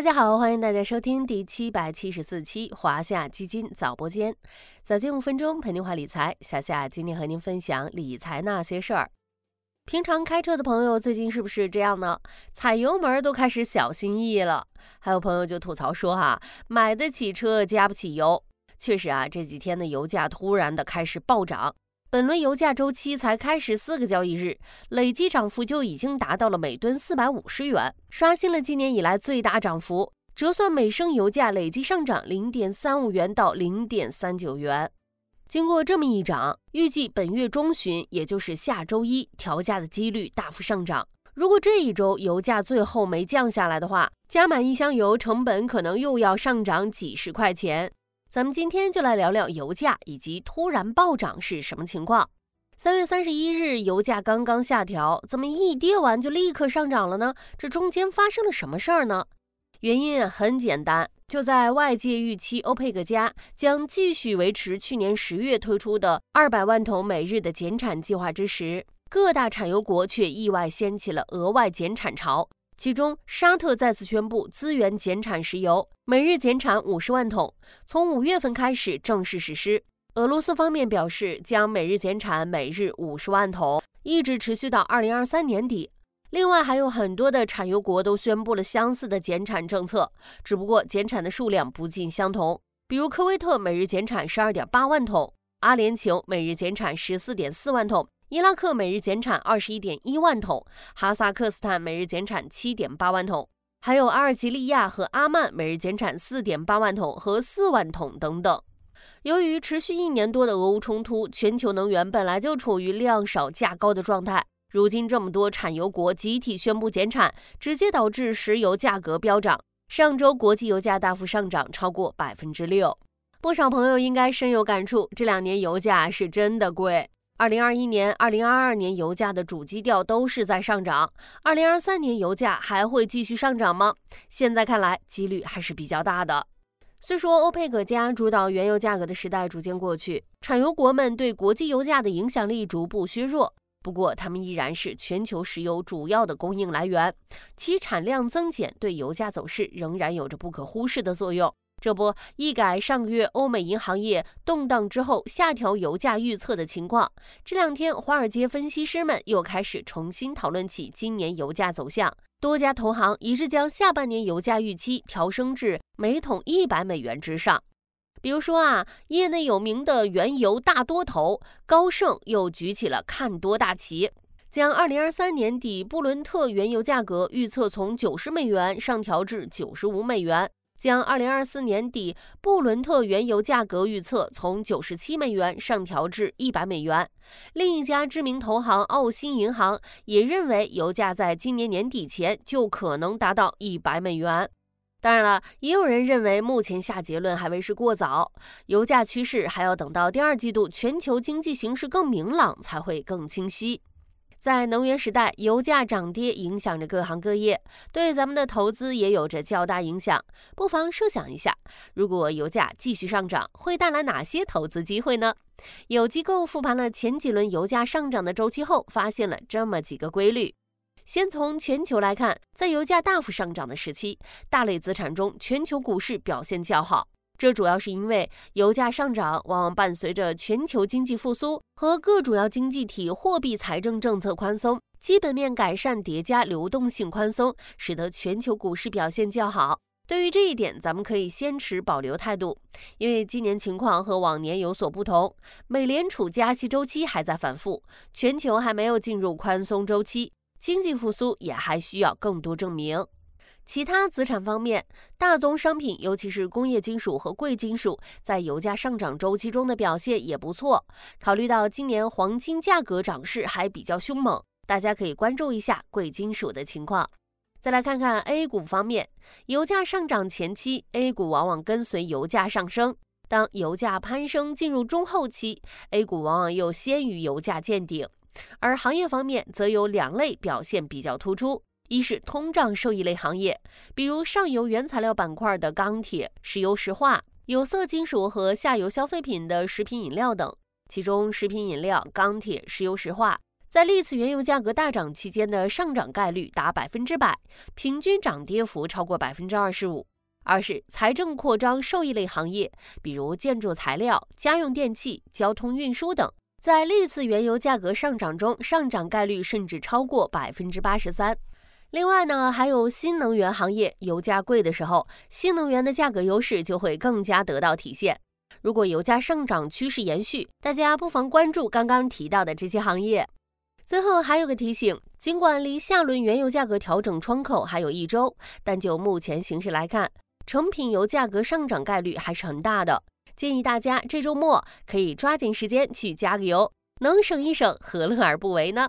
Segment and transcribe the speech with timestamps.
[0.00, 4.34] 大家好，欢迎大家收听第七百七十四期华夏基金早播间，
[4.82, 6.34] 早间五分钟陪您话理财。
[6.40, 9.10] 小夏今天和您分享理财那些事儿。
[9.84, 12.18] 平常开车的朋友最近是不是这样呢？
[12.50, 14.66] 踩油门都开始小心翼翼了。
[15.00, 18.42] 还有朋友就吐槽说哈，买得起车加不起油。
[18.78, 21.74] 确实啊，这几天的油价突然的开始暴涨。
[22.12, 30.12] 本轮油价周期才开始四个交易日，累计涨幅就已经达到了每吨四百五十元，刷新了今年以来最大涨幅。
[30.34, 34.90] 折算每升油价累计上涨零点三五元到零点三九元。
[35.46, 41.06] 经过这么一涨，预计本月中旬，也就是下周一调价的几率大幅上涨。
[41.34, 47.92] 如果这一周油价最后没降下来的话，加满一箱油成本可能又要上涨几十块钱。
[48.30, 52.30] 咱们今天就来聊聊油价以及突然暴涨是什么情况。
[52.76, 57.34] 三月三十一日，油价刚刚下调，怎么一跌完就立刻上涨了呢？
[57.58, 59.26] 这中间发生了什么事儿呢？
[59.80, 72.48] 原因很简单，就在外界预期欧佩克加将继续维持去年十月推出的二百万桶每日的减产计划之时，各大产油国却意外掀起了额外减产潮。
[72.80, 79.84] 其中，沙特再次宣布资源减产石油，每日减产五十万桶，从五月份开始正式实施。
[80.14, 85.90] 俄罗斯方面表示，将每日减产每日五十万桶，一直持续到二零二三年底。
[86.30, 90.10] 另外，还有很多的产油国都宣布了相似的减产政策，
[90.42, 92.58] 只不过减产的数量不尽相同。
[92.88, 98.08] 比如，科威特每日减产十二点八万桶，阿联酋每日减产十四点四万桶。
[98.30, 100.64] 伊拉克每日减产二十一点一万桶，
[100.94, 103.48] 哈萨克斯坦每日减产七点八万桶，
[103.80, 108.62] 还有阿尔及利亚和阿曼每日减产四点八万桶和四万桶等等。
[109.22, 119.58] 由于持续一年多的俄乌冲突，全球能源本来就处于量少价高的状态，如今这么多产油国集体宣布减产，直接导致石油价格飙涨。
[119.88, 122.96] 上周国际油价大幅上涨超过百分之六，
[123.40, 127.10] 不少朋友应该深有感触，这两年油价是真的贵。
[127.40, 131.10] 二零二一年、二零二二年油价的主基调都是在上涨，
[131.42, 133.94] 二零二三年油价还会继续上涨吗？
[134.28, 136.46] 现在看来，几率还是比较大的。
[137.00, 147.14] 虽说欧佩克加主导原油价格的时代逐渐过去，产油国们对国际油价的影响力逐步削弱，不过他们依然是全球石油主要的供应来源，
[147.56, 151.50] 其产量增减对油价走势仍然有着不可忽视的作用。
[151.80, 157.10] 这不，一改上个月欧美银行业动荡之后下调油价预测的情况，
[157.44, 162.12] 这两天华尔街分析师们又开始重新讨论起今年油价走向。
[162.38, 167.62] 多家投行一致将下半年油价预期调升至每桶一百美元之上。
[168.22, 174.10] 比如说啊，业内有名的原油大多头高盛又举起了看多大旗，
[174.50, 180.50] 将二零二三年底布伦特原油价格预测从九十美元上调至九十五美元。
[180.80, 187.06] 将二零二四年底布伦特原油价格预测从九十七美元上调至一百美元。
[187.52, 194.48] 另一家知名投行澳新银行也认为，油价在今年年底前就可能达到一百美元。
[195.02, 198.32] 当然了，也有人认为，目前下结论还为时过早，
[198.66, 203.82] 油价趋势还要等到第二季度全球经济形势更明朗才会更清晰。
[204.40, 207.60] 在能源时代，油价涨跌影响着各行各业，
[207.92, 210.18] 对咱们的投资也有着较大影响。
[210.56, 211.54] 不妨设想一下，
[211.92, 215.34] 如果油价继续上涨，会带来哪些投资机会呢？
[215.88, 220.54] 有机构复盘了前几轮油价上涨的周期后，发现了这么几个规律。
[221.04, 224.18] 先从全球来看，在油价大幅上涨的时期，
[224.48, 227.08] 大类资产中全球股市表现较好。
[227.40, 239.80] 这主要是因为油价上涨往往伴随着全球经济复苏和各主要经济体货币财政政策宽松、基本面改善叠加流动性宽松，使得全球股市表现较好。
[240.06, 242.58] 对于这一点，咱们可以先持保留态度，
[242.98, 245.34] 因为今年情况和往年有所不同。
[245.66, 253.02] 美联储加息周期还在反复，全球还没有进入宽松周期，经济复苏也还需要更多证明。
[253.70, 254.84] 其他资产方面，
[255.16, 260.84] 大宗商品，尤其是工业金属和贵金属，在油价上涨周期中的表现也不错。
[261.20, 267.08] 考虑到今年黄金价格涨势还比较凶猛，大家可以关注一下贵金属的情况。
[267.60, 269.08] 再来看看 A 股方面，
[269.46, 272.94] 油价上涨前期，A 股往往跟随油价上升；
[273.28, 278.08] 当油价攀升进入中后期，A 股往往又先于油价见顶。
[278.58, 281.62] 而行业方面，则有两类表现比较突出。
[281.90, 283.60] 一是通胀受益类行业，
[283.96, 290.54] 比如上游原材料板块的钢铁、石油石化、有色金属和下游消费品的食品饮料等。
[290.88, 293.36] 其中，食品饮料、钢铁、石油石化
[293.68, 297.36] 在历次原油价格大涨期间的上涨概率达百分之百，
[297.74, 300.06] 平均涨跌幅超过百分之二十五。
[300.44, 302.70] 二是财政扩张受益类行业，
[303.02, 306.32] 比如建筑材料、家用电器、交通运输等，
[306.62, 311.36] 在历次原油价格上涨中，上涨概率甚至超过百分之八十三。
[311.90, 318.16] 另外呢，还有新能源行业，油价贵的时候，新能源的价格优势就会更加得到体现。
[318.62, 323.28] 如果油价上涨趋势延续，大家不妨关注刚刚提到的这些行业。
[323.84, 330.08] 最后还有个提醒，尽管离下轮原油价格调整窗口还有一周，但就目前形势来看，
[330.46, 333.02] 成品油价格上涨概率还是很大的。
[333.34, 336.70] 建议大家这周末可以抓紧时间去加个油，
[337.00, 338.88] 能省一省，何乐而不为呢？